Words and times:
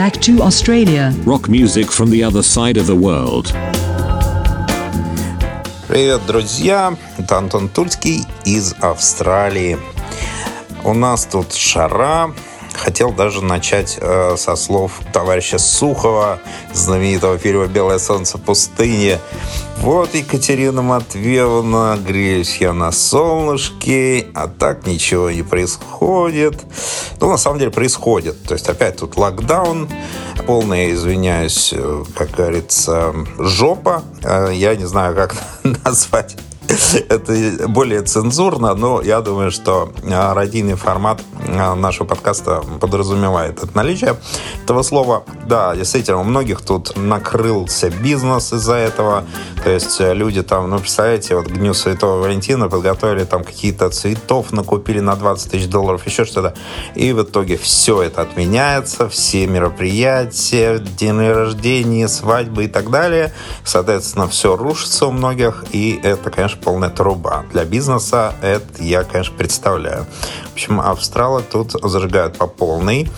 back 0.00 0.18
to 0.18 0.40
Australia. 0.40 1.12
Rock 1.26 1.50
music 1.50 1.90
from 1.92 2.08
the 2.08 2.24
other 2.24 2.42
side 2.42 2.78
of 2.78 2.86
the 2.86 2.96
world. 2.96 3.52
Привет, 5.88 6.24
друзья! 6.26 6.96
Это 7.18 7.36
Антон 7.36 7.68
Тульский 7.68 8.24
из 8.46 8.74
Австралии. 8.80 9.76
У 10.84 10.94
нас 10.94 11.26
тут 11.26 11.52
шара. 11.52 12.32
Хотел 12.80 13.12
даже 13.12 13.44
начать 13.44 13.98
э, 14.00 14.36
со 14.38 14.56
слов 14.56 15.02
товарища 15.12 15.58
Сухова, 15.58 16.38
знаменитого 16.72 17.36
фильма 17.36 17.66
«Белое 17.66 17.98
солнце 17.98 18.38
пустыни». 18.38 19.18
Вот 19.80 20.14
Екатерина 20.14 20.80
Матвеевна, 20.80 21.98
греюсь 21.98 22.56
я 22.56 22.72
на 22.72 22.90
солнышке, 22.90 24.28
а 24.34 24.48
так 24.48 24.86
ничего 24.86 25.30
не 25.30 25.42
происходит. 25.42 26.54
Ну, 27.20 27.30
на 27.30 27.36
самом 27.36 27.58
деле 27.58 27.70
происходит. 27.70 28.42
То 28.44 28.54
есть 28.54 28.68
опять 28.70 28.96
тут 28.96 29.18
локдаун, 29.18 29.86
полная, 30.46 30.90
извиняюсь, 30.90 31.74
э, 31.74 32.04
как 32.16 32.30
говорится, 32.30 33.14
жопа. 33.38 34.04
Э, 34.22 34.50
я 34.54 34.74
не 34.74 34.86
знаю, 34.86 35.14
как 35.14 35.36
назвать 35.84 36.38
это 37.08 37.68
более 37.68 38.02
цензурно, 38.02 38.74
но 38.74 39.02
я 39.02 39.20
думаю, 39.20 39.50
что 39.50 39.92
а, 40.10 40.34
радийный 40.34 40.74
формат 40.74 41.20
а, 41.48 41.74
нашего 41.74 42.06
подкаста 42.06 42.62
подразумевает 42.80 43.62
это 43.62 43.70
наличие 43.74 44.16
этого 44.64 44.82
слова. 44.82 45.24
Да, 45.46 45.74
действительно, 45.74 46.20
у 46.20 46.24
многих 46.24 46.60
тут 46.60 46.96
накрылся 46.96 47.90
бизнес 47.90 48.52
из-за 48.52 48.74
этого. 48.74 49.24
То 49.64 49.70
есть 49.70 50.00
э, 50.00 50.14
люди 50.14 50.42
там, 50.42 50.70
ну, 50.70 50.78
представляете, 50.78 51.36
вот 51.36 51.48
к 51.48 51.52
Дню 51.52 51.74
Святого 51.74 52.20
Валентина 52.20 52.68
подготовили 52.68 53.24
там 53.24 53.42
какие-то 53.42 53.90
цветов, 53.90 54.52
накупили 54.52 55.00
на 55.00 55.16
20 55.16 55.50
тысяч 55.50 55.68
долларов, 55.68 56.06
еще 56.06 56.24
что-то. 56.24 56.54
И 56.94 57.12
в 57.12 57.22
итоге 57.22 57.56
все 57.56 58.02
это 58.02 58.22
отменяется, 58.22 59.08
все 59.08 59.46
мероприятия, 59.46 60.78
день 60.78 61.20
рождения, 61.20 62.08
свадьбы 62.08 62.64
и 62.64 62.68
так 62.68 62.90
далее. 62.90 63.32
Соответственно, 63.64 64.28
все 64.28 64.56
рушится 64.56 65.06
у 65.06 65.10
многих, 65.10 65.64
и 65.72 65.98
это, 66.02 66.30
конечно, 66.30 66.59
полная 66.60 66.90
труба. 66.90 67.44
Для 67.52 67.64
бизнеса 67.64 68.34
это 68.42 68.82
я, 68.82 69.04
конечно, 69.04 69.36
представляю. 69.36 70.06
В 70.50 70.52
общем, 70.52 70.80
австралы 70.80 71.42
тут 71.42 71.72
зажигают 71.72 72.38
по 72.38 72.46
полной. 72.46 73.10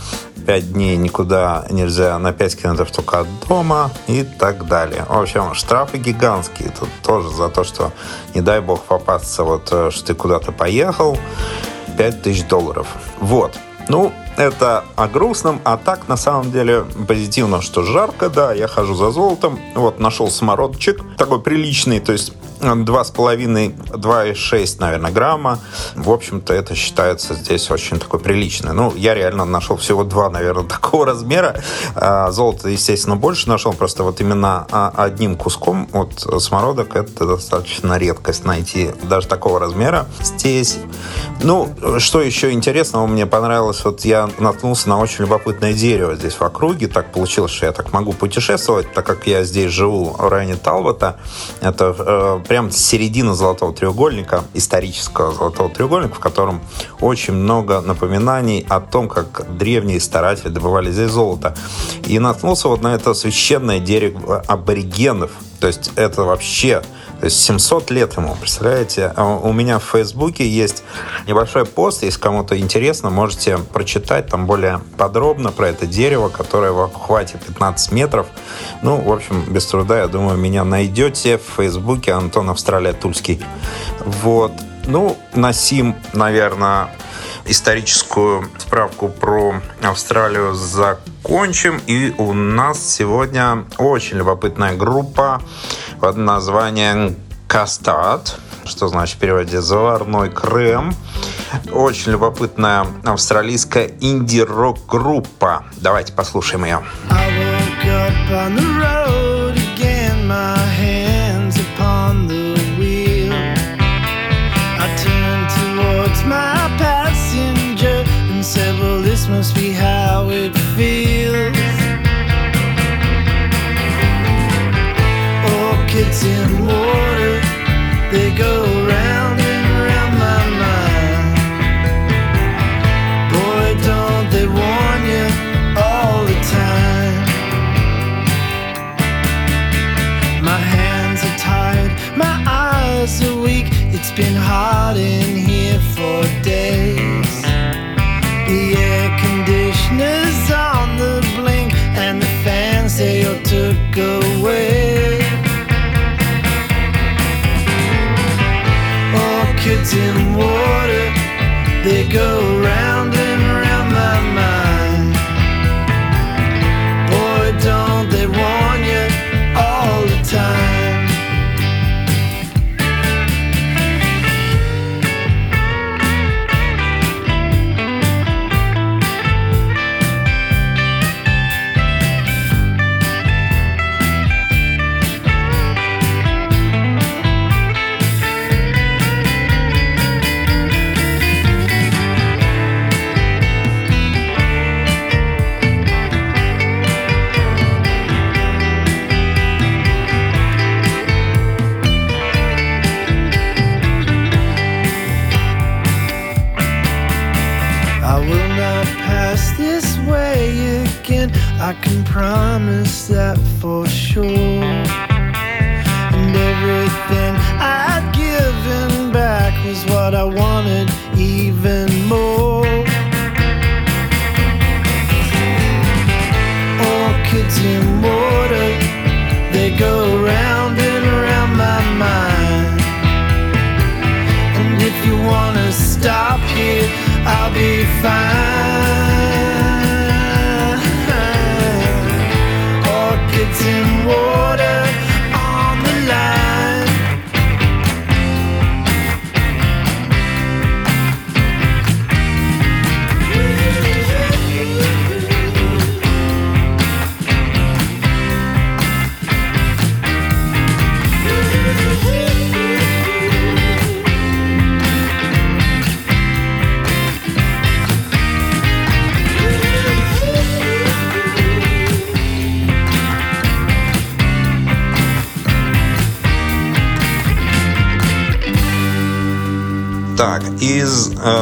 Пять 0.47 0.73
дней 0.73 0.97
никуда 0.97 1.67
нельзя, 1.71 2.19
на 2.19 2.33
5 2.33 2.57
километров 2.61 2.91
только 2.91 3.21
от 3.21 3.29
дома 3.49 3.93
и 4.09 4.25
так 4.25 4.67
далее. 4.67 5.07
В 5.09 5.17
общем, 5.17 5.55
штрафы 5.55 5.99
гигантские. 5.99 6.73
Тут 6.79 6.89
тоже 7.05 7.29
за 7.29 7.49
то, 7.49 7.62
что, 7.62 7.93
не 8.34 8.41
дай 8.41 8.61
бог, 8.61 8.83
попасться, 8.83 9.45
вот, 9.45 9.69
э, 9.71 9.91
что 9.93 10.06
ты 10.06 10.15
куда-то 10.15 10.51
поехал, 10.51 11.17
5 11.97 12.23
тысяч 12.23 12.45
долларов. 12.49 12.89
Вот. 13.21 13.56
Ну, 13.89 14.12
это 14.37 14.84
о 14.97 15.09
грустном, 15.09 15.61
а 15.65 15.77
так 15.77 16.09
на 16.09 16.17
самом 16.17 16.51
деле 16.51 16.84
позитивно, 17.06 17.61
что 17.61 17.83
жарко, 17.83 18.31
да, 18.31 18.53
я 18.53 18.67
хожу 18.67 18.95
за 18.95 19.11
золотом, 19.11 19.59
вот 19.75 20.01
нашел 20.01 20.31
самородчик, 20.31 21.01
такой 21.17 21.41
приличный, 21.41 22.01
то 22.01 22.12
есть 22.12 22.33
2,5-2,6, 22.63 24.77
наверное, 24.79 25.11
грамма. 25.11 25.59
В 25.95 26.11
общем-то, 26.11 26.55
это 26.55 26.75
считается 26.75 27.35
здесь 27.35 27.71
очень 27.71 27.99
такой 27.99 28.21
приличный. 28.21 28.73
Ну, 28.73 28.95
я 28.97 29.13
реально 29.15 29.45
нашел 29.45 29.77
всего 29.77 30.05
два, 30.05 30.31
наверное, 30.31 30.65
такого 30.69 31.07
размера. 31.07 31.57
А, 31.95 32.31
золото, 32.31 32.69
естественно, 32.69 33.17
больше 33.17 33.49
нашел. 33.49 33.73
Просто 33.73 34.05
вот 34.05 34.21
именно 34.21 34.67
а, 34.71 34.93
одним 34.97 35.37
куском 35.37 35.89
вот 35.93 36.21
смородок 36.43 36.97
это 36.97 37.27
достаточно 37.27 37.99
редкость 37.99 38.45
найти 38.45 38.91
даже 39.03 39.27
такого 39.27 39.59
размера 39.59 40.07
здесь. 40.23 40.79
Ну, 41.43 41.69
что 41.99 42.23
еще 42.23 42.53
интересного 42.53 43.07
мне 43.07 43.27
понравилось, 43.27 43.85
вот 43.85 44.05
я 44.05 44.29
наткнулся 44.39 44.89
на 44.89 44.99
очень 44.99 45.25
любопытное 45.25 45.73
дерево 45.73 46.15
здесь 46.15 46.35
в 46.35 46.43
округе. 46.43 46.87
Так 46.87 47.13
получилось, 47.13 47.53
что 47.53 47.67
я 47.67 47.73
так 47.73 47.93
могу 47.93 48.13
путешествовать, 48.13 48.93
так 48.93 49.07
как 49.07 49.27
я 49.27 49.45
здесь 49.45 49.71
живу 49.71 50.17
в 50.19 50.29
районе 50.29 50.57
Талбота. 50.57 51.17
Это 51.61 51.95
э, 51.99 52.41
прям 52.53 52.71
середина 52.71 53.35
золотого 53.35 53.73
треугольника, 53.73 54.45
исторического 54.53 55.33
золотого 55.33 55.71
треугольника, 55.71 56.17
в 56.17 56.19
котором 56.19 56.61
очень 57.01 57.33
много 57.33 57.81
напоминаний 57.81 58.67
о 58.69 58.81
том, 58.81 59.09
как 59.09 59.57
древние 59.57 59.99
старатели 60.01 60.51
добывали 60.51 60.93
здесь 60.93 61.11
золото. 61.11 61.57
И 62.07 62.19
наткнулся 62.19 62.69
вот 62.69 62.83
на 62.83 62.95
это 62.95 63.15
священное 63.15 63.81
дерево 63.81 64.45
аборигенов. 64.47 65.31
То 65.61 65.67
есть 65.67 65.93
это 65.97 66.25
вообще 66.25 66.83
700 67.28 67.91
лет 67.91 68.16
ему, 68.16 68.34
представляете? 68.34 69.12
А 69.16 69.37
у 69.37 69.53
меня 69.53 69.78
в 69.78 69.84
Фейсбуке 69.84 70.49
есть 70.49 70.83
небольшой 71.27 71.65
пост, 71.65 72.03
если 72.03 72.21
кому-то 72.21 72.59
интересно, 72.59 73.10
можете 73.10 73.59
прочитать 73.59 74.28
там 74.28 74.47
более 74.47 74.81
подробно 74.97 75.53
про 75.53 75.69
это 75.69 75.87
дерево, 75.87 76.28
которое 76.28 76.72
в 76.72 76.81
охвате 76.81 77.38
15 77.38 77.93
метров. 77.93 78.27
Ну, 78.83 79.00
в 79.00 79.12
общем, 79.12 79.44
без 79.49 79.66
труда, 79.66 80.00
я 80.00 80.09
думаю, 80.09 80.37
меня 80.37 80.65
найдете 80.65 81.38
в 81.38 81.56
Фейсбуке 81.56 82.12
Антон 82.12 82.50
Австралия 82.50 82.93
Тульский. 82.93 83.41
Вот. 84.04 84.53
Ну, 84.87 85.16
на 85.34 85.53
Сим, 85.53 85.94
наверное, 86.12 86.89
историческую 87.47 88.48
справку 88.58 89.08
про 89.08 89.54
Австралию 89.82 90.54
закончим. 90.54 91.80
И 91.86 92.14
у 92.19 92.32
нас 92.32 92.94
сегодня 92.94 93.64
очень 93.78 94.19
любопытная 94.19 94.75
группа 94.75 95.42
под 96.00 96.16
названием 96.16 97.16
Кастад, 97.47 98.36
что 98.64 98.88
значит 98.88 99.16
в 99.16 99.20
переводе 99.20 99.60
«заварной 99.60 100.30
крем». 100.30 100.94
Очень 101.70 102.12
любопытная 102.12 102.86
австралийская 103.04 103.91
инди-рок-группа. 104.00 105.64
Давайте 105.76 106.12
послушаем 106.14 106.64
ее. 106.64 106.82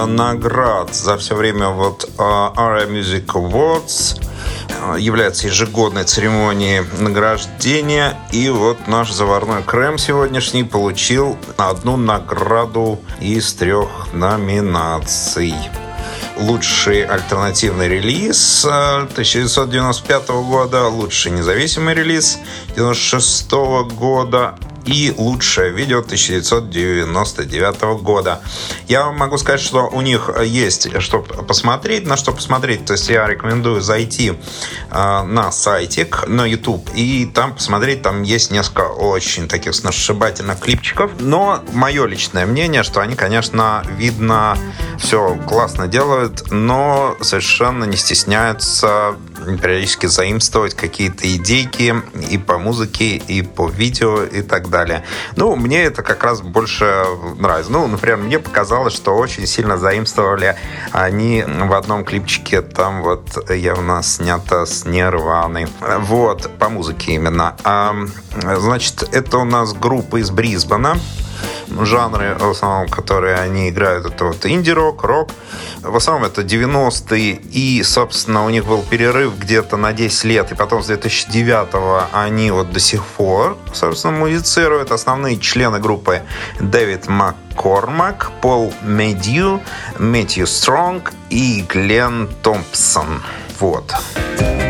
Наград 0.06 0.94
за 0.94 1.16
все 1.16 1.34
время 1.34 1.68
вот 1.68 2.04
э, 2.04 2.22
ARIA 2.22 2.88
Music 2.88 3.26
Awards 3.26 4.20
э, 4.68 5.00
является 5.00 5.46
ежегодной 5.46 6.04
церемонией 6.04 6.84
награждения. 6.98 8.18
И 8.32 8.48
вот 8.50 8.86
наш 8.86 9.10
заварной 9.10 9.62
крем 9.62 9.98
сегодняшний 9.98 10.64
получил 10.64 11.36
одну 11.56 11.96
награду 11.96 13.00
из 13.20 13.52
трех 13.54 13.88
номинаций 14.12 15.54
лучший 16.38 17.04
альтернативный 17.04 17.88
релиз 17.88 18.64
1995 18.64 20.28
года, 20.28 20.88
лучший 20.88 21.32
независимый 21.32 21.94
релиз 21.94 22.38
1996 22.74 23.52
года 23.94 24.54
и 24.90 25.14
лучшее 25.16 25.70
видео 25.70 26.00
1999 26.00 28.02
года. 28.02 28.40
Я 28.88 29.06
вам 29.06 29.16
могу 29.16 29.38
сказать, 29.38 29.60
что 29.60 29.88
у 29.88 30.00
них 30.00 30.30
есть 30.44 31.00
что 31.00 31.20
посмотреть, 31.20 32.06
на 32.06 32.16
что 32.16 32.32
посмотреть. 32.32 32.86
То 32.86 32.94
есть 32.94 33.08
я 33.08 33.26
рекомендую 33.26 33.80
зайти 33.80 34.32
э, 34.90 35.22
на 35.22 35.52
сайтик, 35.52 36.24
на 36.26 36.44
YouTube, 36.44 36.90
и 36.94 37.30
там 37.32 37.54
посмотреть, 37.54 38.02
там 38.02 38.22
есть 38.22 38.50
несколько 38.50 38.88
очень 38.88 39.46
таких 39.46 39.74
сношибательных 39.74 40.58
клипчиков. 40.58 41.12
Но 41.20 41.62
мое 41.72 42.06
личное 42.06 42.46
мнение, 42.46 42.82
что 42.82 43.00
они, 43.00 43.14
конечно, 43.14 43.84
видно, 43.96 44.58
все 44.98 45.36
классно 45.46 45.86
делают, 45.86 46.50
но 46.50 47.16
совершенно 47.20 47.84
не 47.84 47.96
стесняются 47.96 49.14
периодически 49.60 50.06
заимствовать 50.06 50.74
какие-то 50.74 51.34
идейки 51.36 51.94
и 52.28 52.38
по 52.38 52.58
музыке, 52.58 53.16
и 53.16 53.42
по 53.42 53.68
видео, 53.68 54.22
и 54.22 54.42
так 54.42 54.68
далее. 54.70 55.04
Ну, 55.36 55.56
мне 55.56 55.84
это 55.84 56.02
как 56.02 56.24
раз 56.24 56.40
больше 56.40 57.04
нравится. 57.38 57.72
Ну, 57.72 57.86
например, 57.86 58.18
мне 58.18 58.38
показалось, 58.38 58.94
что 58.94 59.16
очень 59.16 59.46
сильно 59.46 59.76
заимствовали 59.76 60.56
они 60.92 61.44
в 61.46 61.72
одном 61.72 62.04
клипчике, 62.04 62.62
там 62.62 63.02
вот 63.02 63.50
явно 63.50 64.02
снято 64.02 64.66
с 64.66 64.84
Нирваной. 64.84 65.66
Вот, 66.00 66.50
по 66.58 66.68
музыке 66.68 67.12
именно. 67.12 67.56
А, 67.64 67.94
значит, 68.56 69.08
это 69.12 69.38
у 69.38 69.44
нас 69.44 69.72
группа 69.72 70.20
из 70.20 70.30
Брисбена 70.30 70.96
жанры, 71.82 72.36
в 72.38 72.50
основном, 72.50 72.88
которые 72.88 73.36
они 73.36 73.68
играют, 73.70 74.06
это 74.06 74.24
вот 74.24 74.46
инди-рок, 74.46 75.02
рок. 75.02 75.30
В 75.82 75.96
основном 75.96 76.30
это 76.30 76.42
90-е, 76.42 77.40
и, 77.52 77.82
собственно, 77.82 78.44
у 78.44 78.50
них 78.50 78.66
был 78.66 78.82
перерыв 78.82 79.38
где-то 79.38 79.76
на 79.76 79.92
10 79.92 80.24
лет, 80.24 80.52
и 80.52 80.54
потом 80.54 80.82
с 80.82 80.86
2009 80.86 82.08
они 82.12 82.50
вот 82.50 82.70
до 82.70 82.80
сих 82.80 83.02
пор, 83.04 83.56
собственно, 83.72 84.18
музицируют. 84.18 84.92
Основные 84.92 85.38
члены 85.38 85.78
группы 85.78 86.22
Дэвид 86.60 87.08
Маккормак, 87.08 88.30
Пол 88.42 88.74
Медью, 88.82 89.60
Мэтью 89.98 90.46
Стронг 90.46 91.12
и 91.30 91.64
Глен 91.68 92.28
Томпсон. 92.42 93.22
Вот. 93.58 93.70
Вот. 93.70 94.69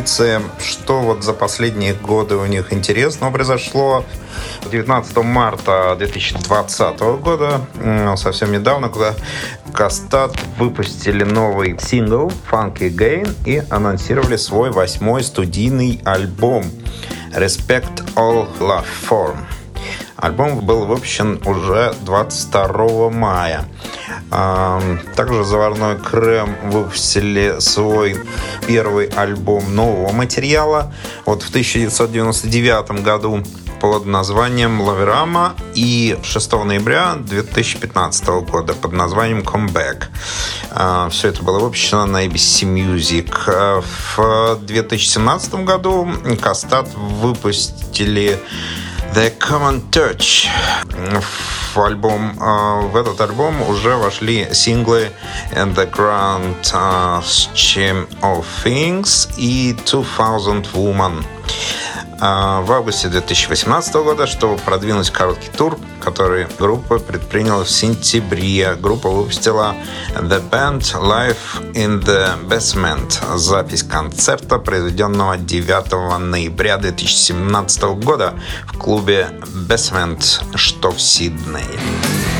Традиции, 0.00 0.40
что 0.62 1.00
вот 1.00 1.22
за 1.22 1.34
последние 1.34 1.92
годы 1.92 2.36
у 2.36 2.46
них 2.46 2.72
интересного 2.72 3.30
произошло. 3.30 4.04
19 4.70 5.16
марта 5.18 5.94
2020 5.98 7.00
года, 7.20 7.60
совсем 8.16 8.52
недавно, 8.52 8.88
когда 8.88 9.14
Кастат 9.74 10.34
выпустили 10.58 11.24
новый 11.24 11.78
сингл 11.78 12.32
Funky 12.50 12.88
Gain 12.88 13.28
и 13.44 13.62
анонсировали 13.68 14.36
свой 14.36 14.70
восьмой 14.70 15.22
студийный 15.22 16.00
альбом 16.04 16.64
Respect 17.34 18.14
All 18.14 18.48
Love 18.58 18.86
Form. 19.08 19.36
Альбом 20.20 20.60
был 20.60 20.84
выпущен 20.84 21.40
уже 21.46 21.94
22 22.02 23.10
мая. 23.10 23.64
Также 25.16 25.44
«Заварной 25.44 25.98
крем» 25.98 26.54
выпустили 26.64 27.56
свой 27.58 28.16
первый 28.66 29.06
альбом 29.06 29.74
нового 29.74 30.12
материала. 30.12 30.92
Вот 31.24 31.42
в 31.42 31.48
1999 31.48 33.02
году 33.02 33.42
под 33.80 34.04
названием 34.04 34.80
«Лаверама» 34.82 35.54
и 35.74 36.18
6 36.22 36.52
ноября 36.52 37.14
2015 37.18 38.26
года 38.50 38.74
под 38.74 38.92
названием 38.92 39.40
«Comeback». 39.40 40.04
А, 40.70 41.08
Все 41.08 41.28
это 41.28 41.42
было 41.42 41.58
выпущено 41.58 42.04
на 42.04 42.26
ABC 42.26 42.66
Music. 42.66 43.32
А, 43.46 43.82
в 44.16 44.58
2017 44.66 45.54
году 45.64 46.08
Кастат 46.42 46.88
выпустили 46.94 48.38
The 49.13 49.37
Common 49.39 49.81
Touch. 49.91 50.47
В, 51.73 51.81
альбом, 51.81 52.37
э, 52.39 52.87
в 52.87 52.95
этот 52.95 53.19
альбом 53.21 53.61
уже 53.69 53.95
вошли 53.95 54.47
синглы 54.53 55.11
And 55.53 55.75
the 55.75 55.89
Grand 55.91 56.61
uh, 56.73 57.21
Scheme 57.21 58.07
of 58.21 58.45
Things 58.63 59.29
и 59.37 59.73
2000 59.85 60.73
Woman. 60.73 61.23
А, 62.20 62.60
в 62.60 62.70
августе 62.72 63.08
2018 63.08 63.94
года, 63.94 64.26
чтобы 64.26 64.56
продвинуть 64.58 65.10
короткий 65.10 65.48
тур, 65.56 65.78
который 66.02 66.46
группа 66.58 66.98
предприняла 66.98 67.64
в 67.64 67.70
сентябре. 67.70 68.74
Группа 68.74 69.08
выпустила 69.08 69.74
The 70.14 70.42
Band 70.50 70.80
Live 70.80 71.72
in 71.72 72.02
the 72.04 72.46
Basement, 72.46 73.38
запись 73.38 73.82
концерта, 73.82 74.58
произведенного 74.58 75.38
9 75.38 76.20
ноября 76.20 76.76
2017 76.76 77.82
года 78.04 78.34
в 78.66 78.76
клубе 78.76 79.28
Basement, 79.68 80.56
что 80.56 80.90
в 80.90 81.00
Сиднее. 81.00 82.39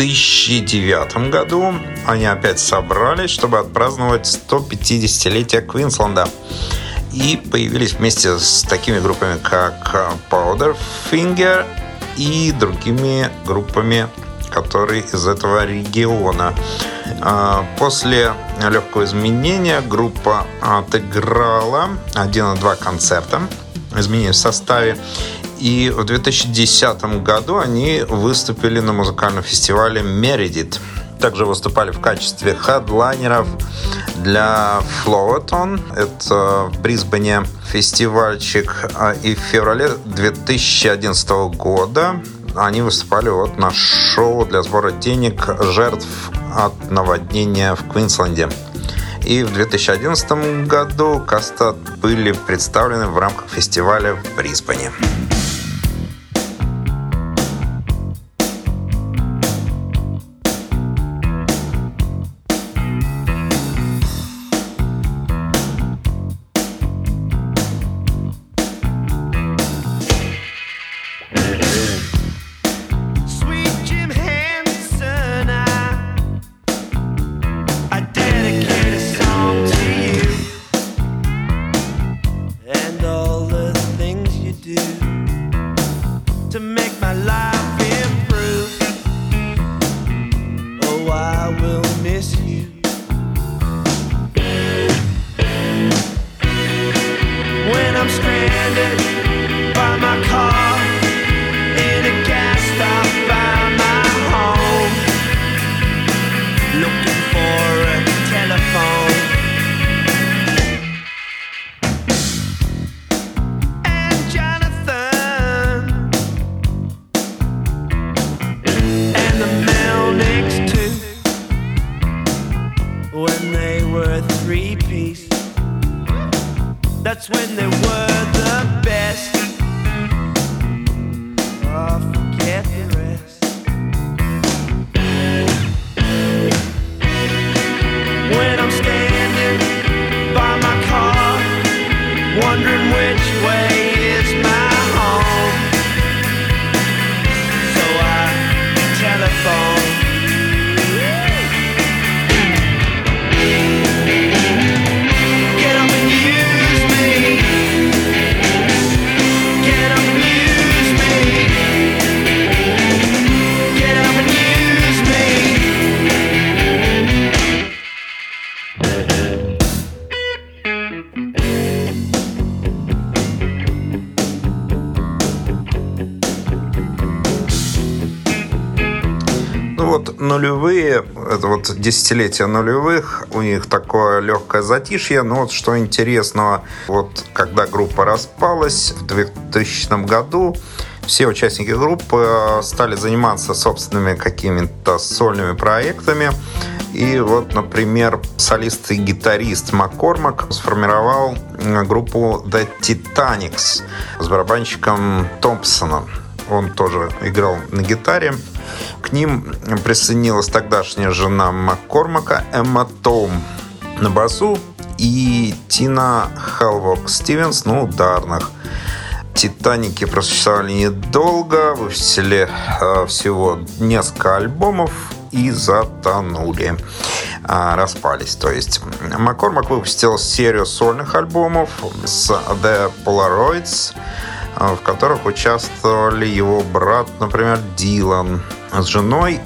2009 0.00 1.30
году 1.30 1.74
они 2.06 2.24
опять 2.24 2.58
собрались, 2.58 3.28
чтобы 3.28 3.58
отпраздновать 3.58 4.26
150-летие 4.48 5.60
Квинсленда. 5.60 6.26
И 7.12 7.36
появились 7.36 7.92
вместе 7.92 8.38
с 8.38 8.62
такими 8.62 8.98
группами, 8.98 9.38
как 9.42 10.16
Powderfinger 10.30 11.66
и 12.16 12.50
другими 12.52 13.28
группами, 13.44 14.08
которые 14.50 15.02
из 15.02 15.26
этого 15.26 15.66
региона. 15.66 16.54
А, 17.20 17.66
после 17.78 18.32
легкого 18.70 19.04
изменения 19.04 19.82
группа 19.82 20.46
отыграла 20.62 21.90
один 22.14 22.54
и 22.54 22.58
два 22.58 22.74
концерта, 22.74 23.42
изменения 23.98 24.32
в 24.32 24.36
составе. 24.36 24.96
И 25.60 25.90
в 25.94 26.04
2010 26.04 27.22
году 27.22 27.58
они 27.58 28.02
выступили 28.08 28.80
на 28.80 28.94
музыкальном 28.94 29.42
фестивале 29.42 30.02
Мередит. 30.02 30.80
Также 31.20 31.44
выступали 31.44 31.90
в 31.90 32.00
качестве 32.00 32.54
хедлайнеров 32.54 33.46
для 34.22 34.80
Flowaton. 35.04 35.78
Это 35.94 36.70
в 36.72 36.80
Брисбене 36.80 37.42
фестивальчик. 37.70 38.90
А, 38.94 39.12
и 39.12 39.34
в 39.34 39.38
феврале 39.38 39.90
2011 40.06 41.28
года 41.56 42.22
они 42.56 42.80
выступали 42.80 43.28
вот 43.28 43.58
на 43.58 43.70
шоу 43.70 44.46
для 44.46 44.62
сбора 44.62 44.92
денег 44.92 45.44
жертв 45.60 46.06
от 46.56 46.90
наводнения 46.90 47.74
в 47.74 47.86
Квинсленде. 47.86 48.48
И 49.26 49.42
в 49.42 49.52
2011 49.52 50.66
году 50.66 51.22
Кастат 51.26 51.76
были 51.98 52.32
представлены 52.32 53.08
в 53.08 53.18
рамках 53.18 53.50
фестиваля 53.50 54.14
в 54.14 54.36
Брисбене. 54.36 54.90
Вот 179.90 180.20
нулевые, 180.20 181.04
это 181.30 181.48
вот 181.48 181.74
десятилетие 181.76 182.46
нулевых, 182.46 183.26
у 183.32 183.42
них 183.42 183.66
такое 183.66 184.20
легкое 184.20 184.62
затишье. 184.62 185.22
Но 185.22 185.36
вот 185.36 185.50
что 185.52 185.76
интересного, 185.76 186.62
вот 186.86 187.24
когда 187.32 187.66
группа 187.66 188.04
распалась 188.04 188.92
в 188.92 189.06
2000 189.06 190.06
году, 190.06 190.56
все 191.06 191.26
участники 191.26 191.70
группы 191.70 192.24
э, 192.24 192.62
стали 192.62 192.94
заниматься 192.94 193.52
собственными 193.52 194.14
какими-то 194.14 194.98
сольными 194.98 195.56
проектами. 195.56 196.30
И 196.94 197.18
вот, 197.18 197.54
например, 197.54 198.20
солист 198.36 198.92
и 198.92 198.94
гитарист 198.94 199.72
Маккормак 199.72 200.52
сформировал 200.52 201.36
э, 201.58 201.82
группу 201.82 202.44
The 202.46 202.68
Titanics 202.80 203.82
с 204.20 204.28
барабанщиком 204.28 205.26
Томпсоном. 205.40 206.08
Он 206.48 206.70
тоже 206.70 207.10
играл 207.22 207.56
на 207.72 207.82
гитаре. 207.82 208.34
К 209.02 209.12
ним 209.12 209.54
присоединилась 209.84 210.48
тогдашняя 210.48 211.10
жена 211.10 211.52
Маккормака 211.52 212.44
Эмма 212.52 212.88
Том 213.02 213.30
на 214.00 214.10
басу 214.10 214.58
и 214.98 215.54
Тина 215.68 216.30
Хелвок 216.58 217.08
Стивенс 217.08 217.64
на 217.64 217.82
ударных. 217.82 218.50
Титаники 219.34 220.04
просуществовали 220.04 220.72
недолго, 220.72 221.74
выпустили 221.74 222.48
э, 222.80 223.06
всего 223.06 223.60
несколько 223.78 224.36
альбомов 224.36 224.90
и 225.30 225.50
затонули, 225.50 226.76
э, 227.48 227.74
распались. 227.74 228.34
То 228.34 228.50
есть 228.50 228.82
Маккормак 229.18 229.70
выпустил 229.70 230.18
серию 230.18 230.66
сольных 230.66 231.14
альбомов 231.14 231.70
с 232.04 232.30
The 232.30 232.92
Polaroids, 233.04 233.94
в 234.56 234.76
которых 234.82 235.26
участвовали 235.26 236.26
его 236.26 236.62
брат, 236.62 237.08
например, 237.20 237.58
Дилан 237.76 238.42
с 238.72 238.86
женой. 238.86 239.40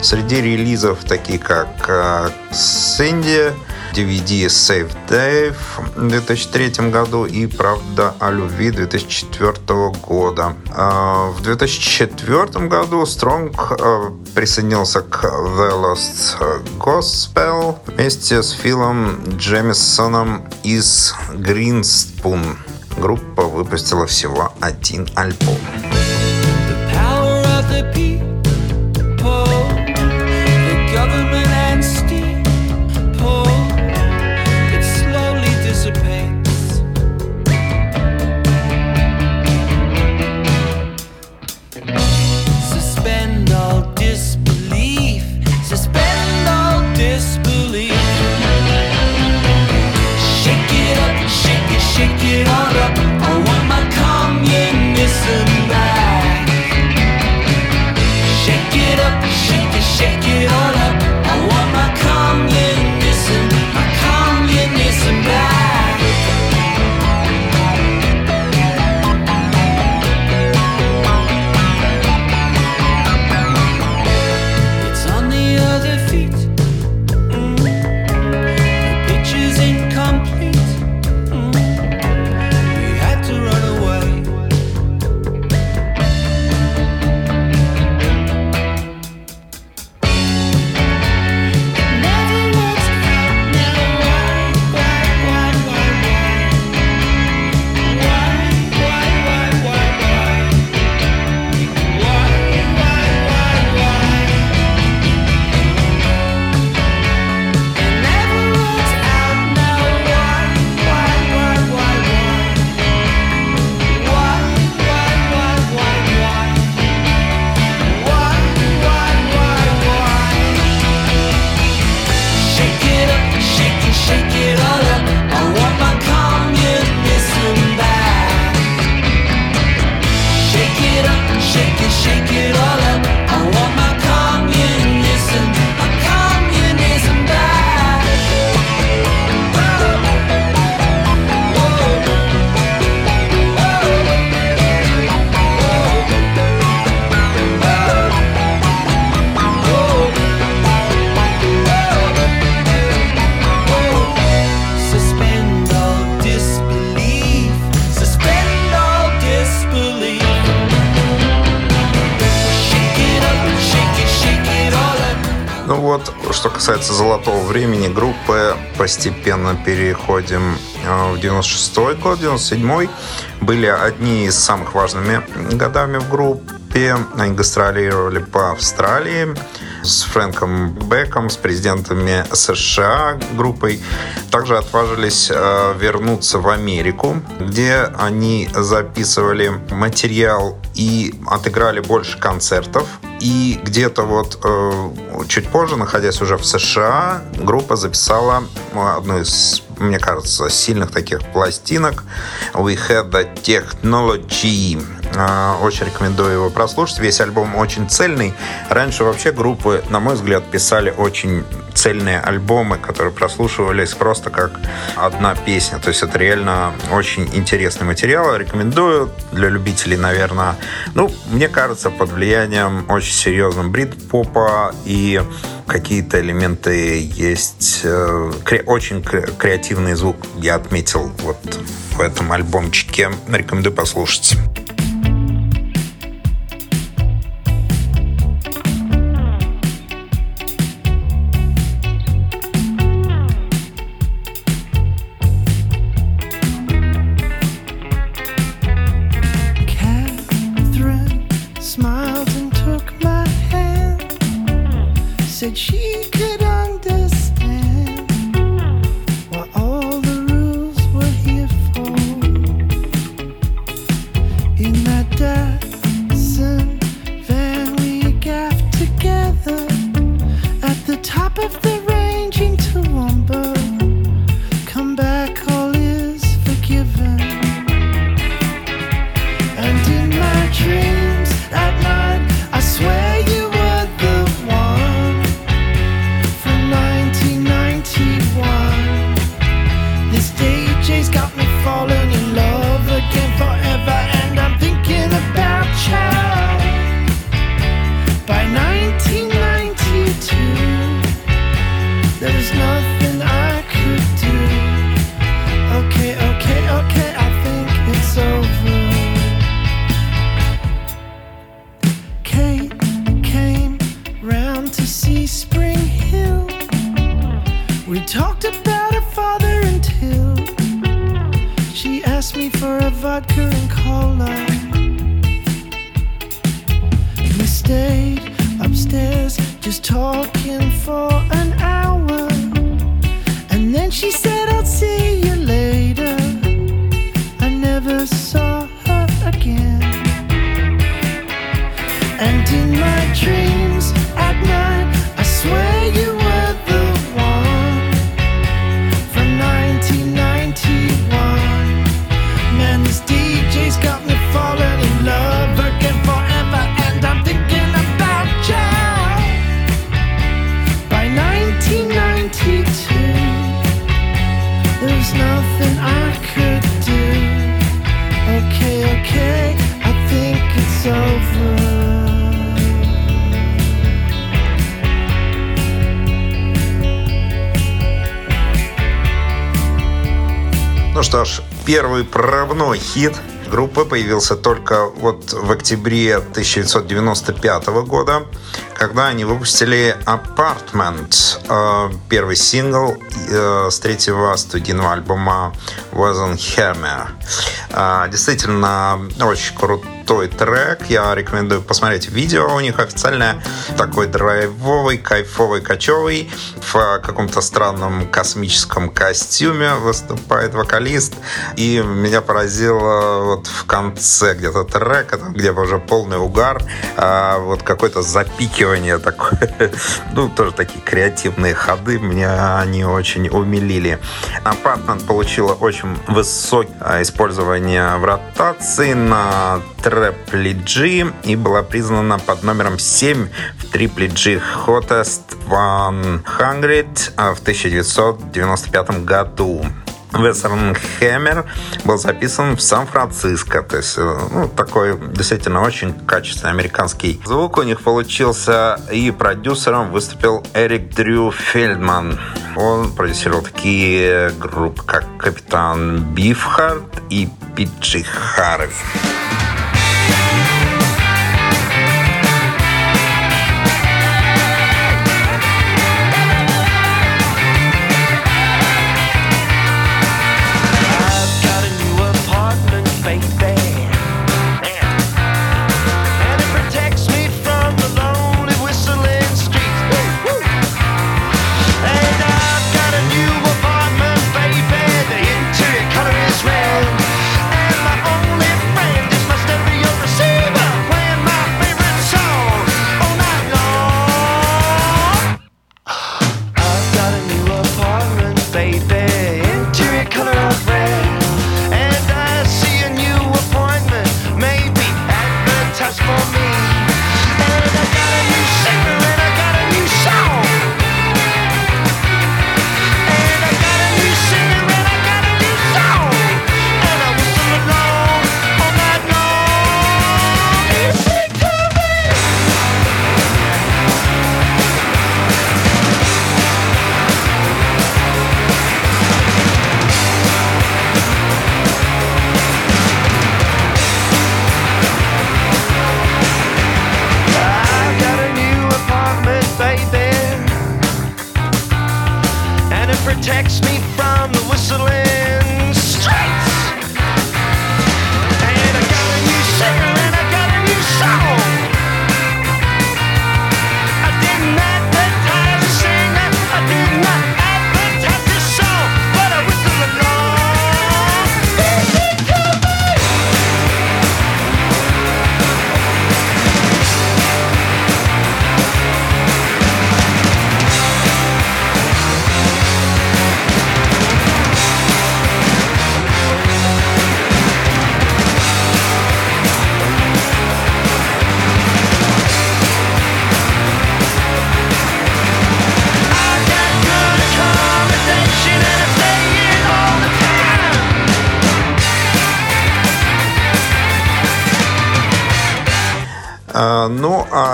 Среди 0.00 0.42
релизов 0.42 1.04
такие 1.04 1.38
как 1.38 1.68
э, 1.88 2.28
Сэнди, 2.52 3.52
DVD 3.94 4.46
Save 4.46 4.90
Dave 5.08 5.54
в 5.94 6.08
2003 6.08 6.90
году 6.90 7.26
и 7.26 7.46
Правда 7.46 8.14
о 8.18 8.30
любви 8.30 8.70
2004 8.70 9.90
года. 10.06 10.56
А, 10.74 11.30
в 11.30 11.42
2004 11.42 12.66
году 12.68 13.04
Стронг 13.04 13.78
присоединился 14.34 15.02
к 15.02 15.24
The 15.24 15.70
Lost 15.72 16.36
Gospel 16.78 17.76
вместе 17.86 18.42
с 18.42 18.50
Филом 18.52 19.22
Джемисоном 19.36 20.48
из 20.62 21.14
Green 21.34 21.82
Группа 22.98 23.42
выпустила 23.42 24.06
всего 24.06 24.52
один 24.60 25.08
альбом. 25.14 25.58
что 26.92 28.31
касается 166.72 166.94
золотого 166.94 167.44
времени 167.44 167.88
группы, 167.88 168.56
постепенно 168.78 169.54
переходим 169.54 170.56
э, 170.86 171.12
в 171.12 171.20
96 171.20 172.00
год, 172.00 172.18
97 172.18 172.88
были 173.42 173.66
одни 173.66 174.24
из 174.24 174.38
самых 174.38 174.72
важными 174.72 175.22
годами 175.54 175.98
в 175.98 176.08
группе. 176.08 176.96
Они 177.18 177.34
гастролировали 177.34 178.20
по 178.20 178.52
Австралии 178.52 179.34
с 179.82 180.04
Фрэнком 180.04 180.72
Беком, 180.88 181.28
с 181.28 181.36
президентами 181.36 182.24
США 182.32 183.18
группой. 183.36 183.78
Также 184.30 184.56
отважились 184.56 185.30
э, 185.30 185.74
вернуться 185.78 186.38
в 186.38 186.48
Америку, 186.48 187.16
где 187.38 187.80
они 187.98 188.48
записывали 188.54 189.60
материал 189.70 190.58
и 190.74 191.14
отыграли 191.26 191.80
больше 191.80 192.18
концертов. 192.18 192.88
И 193.22 193.60
где-то 193.62 194.02
вот 194.02 194.40
э, 194.42 194.90
чуть 195.28 195.48
позже, 195.48 195.76
находясь 195.76 196.20
уже 196.20 196.36
в 196.36 196.44
США, 196.44 197.22
группа 197.38 197.76
записала 197.76 198.42
одну 198.74 199.20
из, 199.20 199.62
мне 199.78 200.00
кажется, 200.00 200.50
сильных 200.50 200.90
таких 200.90 201.20
пластинок 201.32 202.02
We 202.52 202.76
Had 202.76 203.10
the 203.12 203.32
Technology 203.42 204.76
Э, 204.76 205.01
очень 205.62 205.86
рекомендую 205.86 206.32
его 206.32 206.50
прослушать. 206.50 206.98
Весь 206.98 207.20
альбом 207.20 207.56
очень 207.56 207.88
цельный. 207.88 208.34
Раньше 208.68 209.04
вообще 209.04 209.32
группы, 209.32 209.82
на 209.90 210.00
мой 210.00 210.14
взгляд, 210.14 210.44
писали 210.50 210.90
очень 210.90 211.44
цельные 211.74 212.20
альбомы, 212.20 212.78
которые 212.78 213.12
прослушивались 213.12 213.94
просто 213.94 214.30
как 214.30 214.52
одна 214.96 215.34
песня. 215.34 215.78
То 215.78 215.88
есть 215.88 216.02
это 216.02 216.18
реально 216.18 216.72
очень 216.90 217.28
интересный 217.34 217.86
материал. 217.86 218.36
Рекомендую 218.36 219.10
для 219.32 219.48
любителей, 219.48 219.96
наверное. 219.96 220.56
Ну, 220.94 221.10
мне 221.30 221.48
кажется, 221.48 221.90
под 221.90 222.10
влиянием 222.10 222.90
очень 222.90 223.14
серьезным 223.14 223.72
брит-попа 223.72 224.74
и 224.84 225.22
какие-то 225.66 226.20
элементы 226.20 227.00
есть. 227.14 227.80
Э, 227.84 228.30
очень 228.66 229.02
креативный 229.02 229.94
звук 229.94 230.16
я 230.36 230.56
отметил 230.56 231.10
вот 231.18 231.38
в 231.92 232.00
этом 232.00 232.32
альбомчике. 232.32 233.10
Рекомендую 233.28 233.74
послушать. 233.74 234.36
took 252.50 253.00
my 253.02 253.26
hand, 253.50 254.18
said 255.22 255.56
she 255.56 256.04
could 256.12 256.42
understand. 256.42 257.21
talked 318.12 318.44
about 318.44 318.92
her 318.92 319.10
father 319.12 319.60
until 319.64 320.36
she 321.72 322.04
asked 322.04 322.36
me 322.36 322.50
for 322.50 322.76
a 322.76 322.90
vodka 322.90 323.40
and 323.40 323.70
cola. 323.70 324.28
And 327.16 327.32
we 327.38 327.46
stayed 327.46 328.20
upstairs 328.60 329.38
just 329.60 329.82
talking 329.82 330.70
for 330.84 331.10
an 331.40 331.54
hour. 331.54 332.28
And 333.48 333.74
then 333.74 333.90
she 333.90 334.10
said, 334.10 334.46
I'll 334.50 334.66
see 334.66 335.22
you 335.22 335.34
later. 335.34 336.14
I 337.40 337.48
never 337.48 338.04
saw 338.04 338.66
her 338.84 339.06
again. 339.24 339.82
And 342.20 342.46
in 342.60 342.78
my 342.78 343.02
dreams 343.18 343.90
at 344.16 344.36
night, 344.44 345.14
I 345.16 345.22
swear. 345.22 345.71
Первый 381.66 382.04
прорывной 382.04 382.78
хит 382.78 383.14
группы 383.50 383.84
появился 383.84 384.34
только 384.34 384.86
вот 384.86 385.32
в 385.32 385.50
октябре 385.50 386.16
1995 386.16 387.66
года, 387.86 388.22
когда 388.74 389.08
они 389.08 389.24
выпустили 389.24 389.96
Apartment, 390.06 391.14
э, 391.48 391.94
первый 392.08 392.36
сингл 392.36 392.96
э, 393.28 393.68
с 393.70 393.78
третьего 393.80 394.34
студийного 394.36 394.92
альбома 394.92 395.54
Wasn't 395.92 396.38
Hammer. 396.56 397.08
Э, 397.70 398.08
действительно, 398.10 399.00
очень 399.20 399.54
круто 399.54 399.86
крутой 400.02 400.28
трек. 400.28 400.86
Я 400.88 401.14
рекомендую 401.14 401.62
посмотреть 401.62 402.08
видео 402.08 402.54
у 402.54 402.60
них 402.60 402.80
официальное. 402.80 403.40
Такой 403.76 404.08
драйвовый, 404.08 404.98
кайфовый, 404.98 405.60
кочевый. 405.60 406.30
В 406.60 406.98
каком-то 406.98 407.40
странном 407.40 408.08
космическом 408.08 408.88
костюме 408.88 409.74
выступает 409.74 410.54
вокалист. 410.54 411.14
И 411.56 411.78
меня 411.78 412.20
поразило 412.20 413.22
вот 413.24 413.46
в 413.46 413.64
конце 413.66 414.34
где-то 414.34 414.64
трека, 414.64 415.18
где 415.18 415.52
уже 415.52 415.78
полный 415.78 416.18
угар, 416.18 416.60
а 416.96 417.38
вот 417.38 417.62
какое-то 417.62 418.02
запикивание 418.02 418.98
такое. 418.98 419.50
Ну, 420.14 420.28
тоже 420.28 420.52
такие 420.52 420.80
креативные 420.80 421.54
ходы. 421.54 421.98
Меня 421.98 422.58
они 422.58 422.84
очень 422.84 423.28
умилили. 423.28 423.98
Apartment 424.44 425.06
получила 425.06 425.52
очень 425.52 425.96
высокое 426.08 427.02
использование 427.02 427.96
в 427.96 428.04
ротации 428.04 428.92
на 428.94 429.60
Triple 429.92 430.54
G 430.64 431.12
и 431.24 431.36
была 431.36 431.62
признана 431.62 432.18
под 432.18 432.42
номером 432.42 432.78
7 432.78 433.28
в 433.58 433.64
Triple 433.74 434.08
G 434.08 434.40
Hottest 434.66 435.36
100 435.44 437.34
в 437.34 437.40
1995 437.40 439.04
году. 439.04 439.62
Western 440.12 440.76
Hammer 441.00 441.44
был 441.84 441.98
записан 441.98 442.56
в 442.56 442.62
Сан-Франциско. 442.62 443.62
То 443.62 443.78
есть, 443.78 443.94
э, 443.98 444.18
ну, 444.30 444.48
такой 444.48 444.98
действительно 444.98 445.62
очень 445.62 445.94
качественный 446.06 446.52
американский 446.52 447.20
звук 447.24 447.58
у 447.58 447.62
них 447.62 447.82
получился. 447.82 448.78
И 448.90 449.10
продюсером 449.10 449.90
выступил 449.90 450.44
Эрик 450.54 450.94
Дрю 450.94 451.30
Фельдман. 451.32 452.18
Он 452.56 452.92
продюсировал 452.92 453.42
такие 453.42 454.30
группы, 454.38 454.82
как 454.84 455.04
Капитан 455.18 456.00
Бифхард 456.14 457.02
и 457.10 457.28
Питчи 457.56 458.02
Харви. 458.02 458.72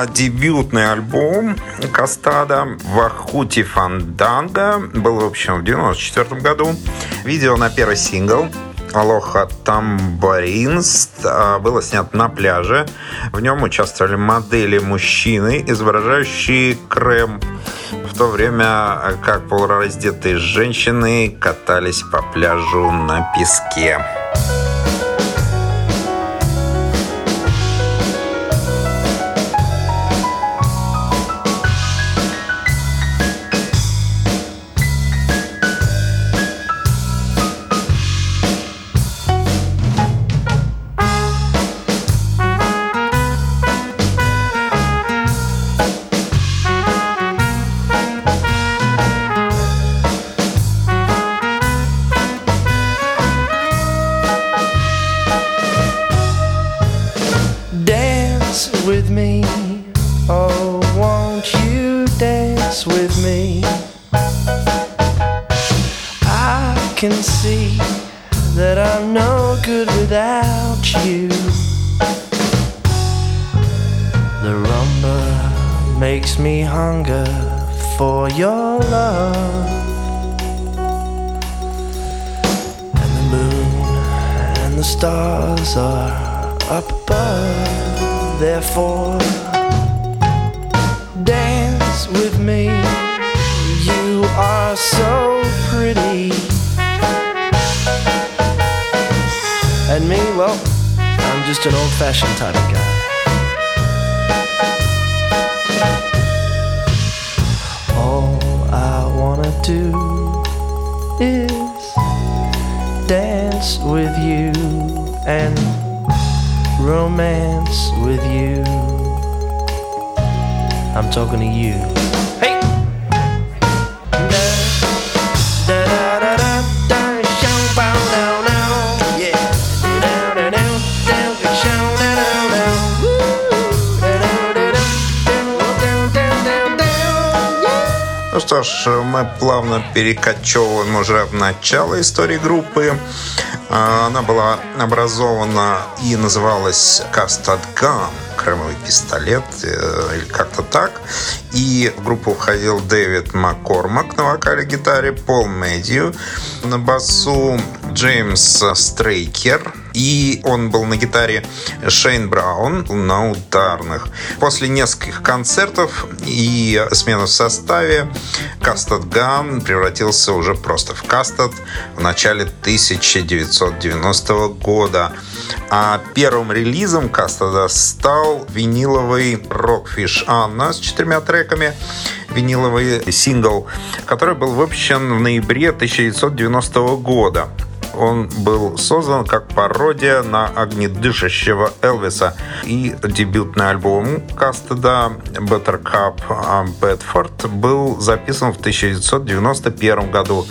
Дебютный 0.07 0.91
альбом 0.91 1.57
Кастада 1.93 2.69
«Вахути 2.85 3.63
Фанданга» 3.63 4.79
был, 4.95 5.21
в 5.21 5.25
общем, 5.25 5.61
в 5.61 5.65
94 5.65 6.41
году. 6.41 6.75
Видео 7.25 7.57
на 7.57 7.71
первый 7.71 7.97
сингл 7.97 8.49
Алоха 8.95 9.49
Тамбаринс 9.65 11.11
а, 11.25 11.59
было 11.59 11.83
снято 11.83 12.17
на 12.17 12.29
пляже. 12.29 12.87
В 13.33 13.41
нем 13.41 13.63
участвовали 13.63 14.17
модели 14.17 14.79
мужчины, 14.79 15.65
изображающие 15.67 16.77
крем. 16.89 17.41
В 17.91 18.17
то 18.17 18.29
время 18.29 19.17
как 19.25 19.49
полураздетые 19.49 20.39
женщины 20.39 21.31
катались 21.31 22.03
по 22.03 22.23
пляжу 22.23 22.91
на 22.91 23.33
песке. 23.37 24.05
Плавно 139.59 139.83
перекочевываем 139.93 140.95
уже 140.95 141.25
в 141.25 141.35
начало 141.35 142.01
истории 142.01 142.39
группы. 142.39 142.97
А, 143.69 144.07
она 144.07 144.23
была 144.23 144.61
образована 144.79 145.79
и 146.05 146.15
называлась 146.15 147.03
Gun, 147.13 148.11
кремовый 148.37 148.77
пистолет, 148.87 149.43
э, 149.65 150.17
или 150.17 150.27
как-то 150.27 150.63
так. 150.63 150.93
И 151.53 151.93
в 151.97 152.05
группу 152.05 152.35
входил 152.35 152.79
Дэвид 152.79 153.35
Маккормак 153.35 154.17
на 154.17 154.27
вокале 154.27 154.65
гитаре, 154.65 155.13
Пол 155.13 155.47
Мэдью 155.47 156.15
на 156.63 156.79
басу, 156.79 157.61
Джеймс 157.93 158.63
Стрейкер, 158.75 159.75
и 159.95 160.41
он 160.45 160.71
был 160.71 160.85
на 160.85 160.97
гитаре 160.97 161.45
Шейн 161.87 162.29
Браун 162.29 162.85
на 162.89 163.31
ударных. 163.31 164.09
После 164.41 164.69
нескольких 164.69 165.23
концертов 165.23 166.07
и 166.27 166.85
смены 166.93 167.25
в 167.25 167.29
составе 167.29 168.09
Кастад 168.61 169.09
Ган 169.09 169.61
превратился 169.61 170.33
уже 170.33 170.55
просто 170.55 170.95
в 170.95 171.03
Кастад 171.03 171.53
в 171.97 172.01
начале 172.01 172.43
1990 172.43 174.49
года. 174.61 175.13
А 175.71 176.01
первым 176.15 176.53
релизом 176.53 177.09
Кастада 177.09 177.69
стал 177.69 178.47
виниловый 178.51 179.35
Rockfish 179.35 180.27
Anna 180.27 180.73
с 180.73 180.79
четырьмя 180.79 181.21
треками 181.21 181.75
виниловый 182.31 183.13
сингл, 183.13 183.67
который 184.07 184.35
был 184.35 184.53
выпущен 184.53 185.15
в 185.15 185.21
ноябре 185.21 185.71
1990 185.71 186.81
года. 186.97 187.49
Он 187.99 188.29
был 188.45 188.79
создан 188.79 189.25
как 189.25 189.49
пародия 189.49 190.23
на 190.23 190.47
огнедышащего 190.47 191.73
Элвиса. 191.83 192.37
И 192.65 192.95
дебютный 193.03 193.71
альбом 193.71 194.23
Кастеда 194.37 195.13
Better 195.33 195.83
Cup 195.83 196.21
Bedford 196.81 197.49
был 197.49 197.99
записан 198.01 198.53
в 198.53 198.61
1991 198.61 200.11
году. 200.11 200.47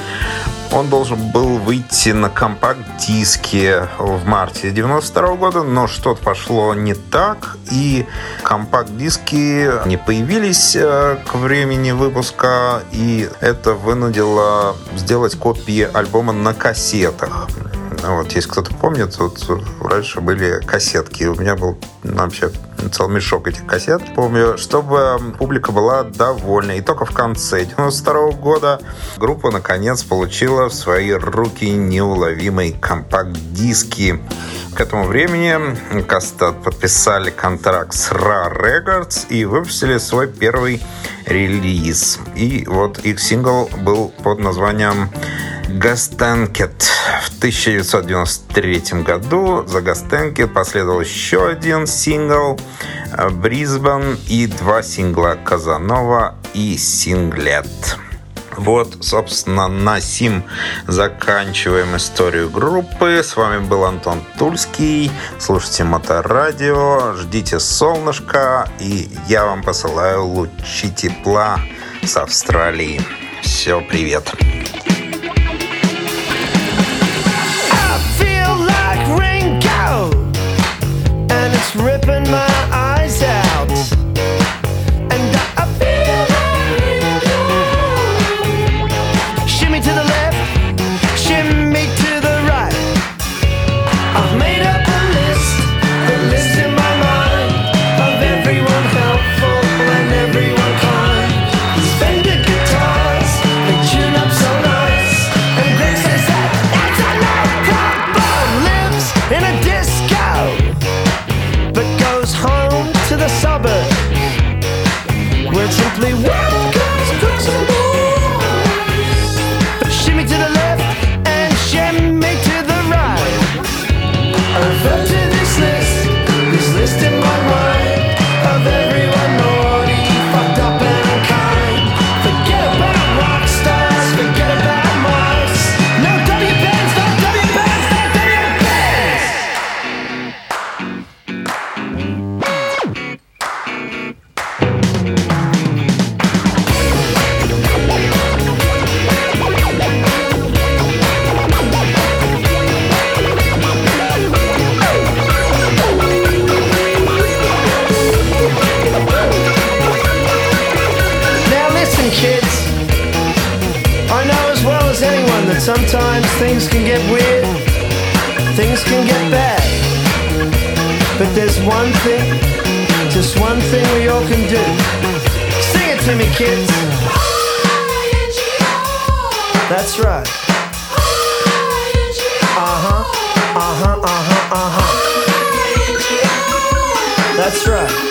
Он 0.71 0.89
должен 0.89 1.31
был 1.31 1.57
выйти 1.57 2.09
на 2.09 2.29
компакт-диске 2.29 3.87
в 3.97 4.25
марте 4.25 4.71
92 4.71 5.35
года, 5.35 5.63
но 5.63 5.87
что-то 5.87 6.21
пошло 6.21 6.73
не 6.73 6.93
так, 6.93 7.57
и 7.71 8.05
компакт-диски 8.43 9.87
не 9.87 9.97
появились 9.97 10.75
э, 10.75 11.17
к 11.25 11.35
времени 11.35 11.91
выпуска, 11.91 12.83
и 12.91 13.29
это 13.39 13.73
вынудило 13.73 14.75
сделать 14.95 15.35
копии 15.35 15.87
альбома 15.93 16.33
на 16.33 16.53
кассетах. 16.53 17.47
Вот, 18.03 18.31
если 18.33 18.49
кто-то 18.49 18.73
помнит, 18.73 19.17
вот 19.17 19.43
раньше 19.81 20.21
были 20.21 20.59
кассетки. 20.65 21.25
У 21.25 21.35
меня 21.35 21.55
был 21.55 21.77
вообще 22.03 22.51
целый 22.91 23.15
мешок 23.15 23.47
этих 23.47 23.65
кассет. 23.65 24.01
Помню, 24.15 24.57
чтобы 24.57 25.19
публика 25.37 25.71
была 25.71 26.03
довольна. 26.03 26.71
И 26.71 26.81
только 26.81 27.05
в 27.05 27.11
конце 27.11 27.65
92 27.65 28.31
года 28.31 28.79
группа 29.17 29.51
наконец 29.51 30.03
получила 30.03 30.69
в 30.69 30.73
свои 30.73 31.11
руки 31.11 31.69
неуловимые 31.69 32.73
компакт-диски. 32.73 34.19
К 34.75 34.81
этому 34.81 35.05
времени 35.05 36.01
Кастат 36.03 36.61
подписали 36.63 37.31
контракт 37.31 37.93
с 37.93 38.11
Ra 38.11 38.53
Records 38.53 39.27
и 39.29 39.43
выпустили 39.43 39.97
свой 39.97 40.27
первый 40.27 40.83
релиз. 41.25 42.19
И 42.35 42.63
вот 42.67 42.99
их 42.99 43.19
сингл 43.19 43.69
был 43.81 44.13
под 44.23 44.39
названием 44.39 45.09
Gastanket. 45.67 46.83
В 47.23 47.37
1993 47.37 49.03
году 49.03 49.65
за 49.67 49.79
Gastanket 49.79 50.47
последовал 50.47 51.01
еще 51.01 51.47
один 51.47 51.87
сингл 51.87 52.57
Брисбен 53.31 54.17
и 54.27 54.47
два 54.47 54.81
сингла 54.81 55.37
Казанова 55.43 56.35
и 56.53 56.77
Синглет. 56.77 57.97
Вот, 58.55 58.97
собственно, 59.01 59.67
на 59.67 60.01
сим 60.01 60.43
заканчиваем 60.87 61.95
историю 61.95 62.49
группы. 62.49 63.21
С 63.23 63.35
вами 63.35 63.63
был 63.63 63.83
Антон 63.83 64.23
Тульский. 64.39 65.11
Слушайте 65.37 65.83
Моторадио, 65.83 67.13
ждите 67.17 67.59
солнышко, 67.59 68.67
и 68.79 69.09
я 69.27 69.45
вам 69.45 69.61
посылаю 69.61 70.25
лучи 70.25 70.89
тепла 70.95 71.59
с 72.03 72.17
Австралии. 72.17 72.99
Все, 73.43 73.81
привет. 73.81 74.33
and 81.47 81.55
it's 81.55 81.75
ripping 81.77 82.29
my 82.29 82.76
sometimes 165.59 166.25
things 166.39 166.67
can 166.67 166.85
get 166.85 167.01
weird, 167.11 167.45
things 168.55 168.83
can 168.83 169.05
get 169.05 169.31
bad. 169.31 169.61
But 171.17 171.33
there's 171.33 171.59
one 171.61 171.91
thing, 172.05 172.39
just 173.09 173.39
one 173.39 173.59
thing 173.71 173.85
we 173.97 174.07
all 174.07 174.25
can 174.27 174.47
do. 174.47 174.63
Sing 175.71 175.89
it 175.89 175.99
to 176.05 176.15
me, 176.15 176.25
kids. 176.35 176.69
That's 179.69 179.99
right. 179.99 180.27
Uh 182.59 182.77
huh, 182.83 183.03
uh 183.55 183.73
huh, 183.81 183.99
uh 184.03 184.23
huh, 184.29 184.59
uh 184.59 184.69
huh. 184.75 184.91
That's 187.37 187.67
right. 187.67 188.07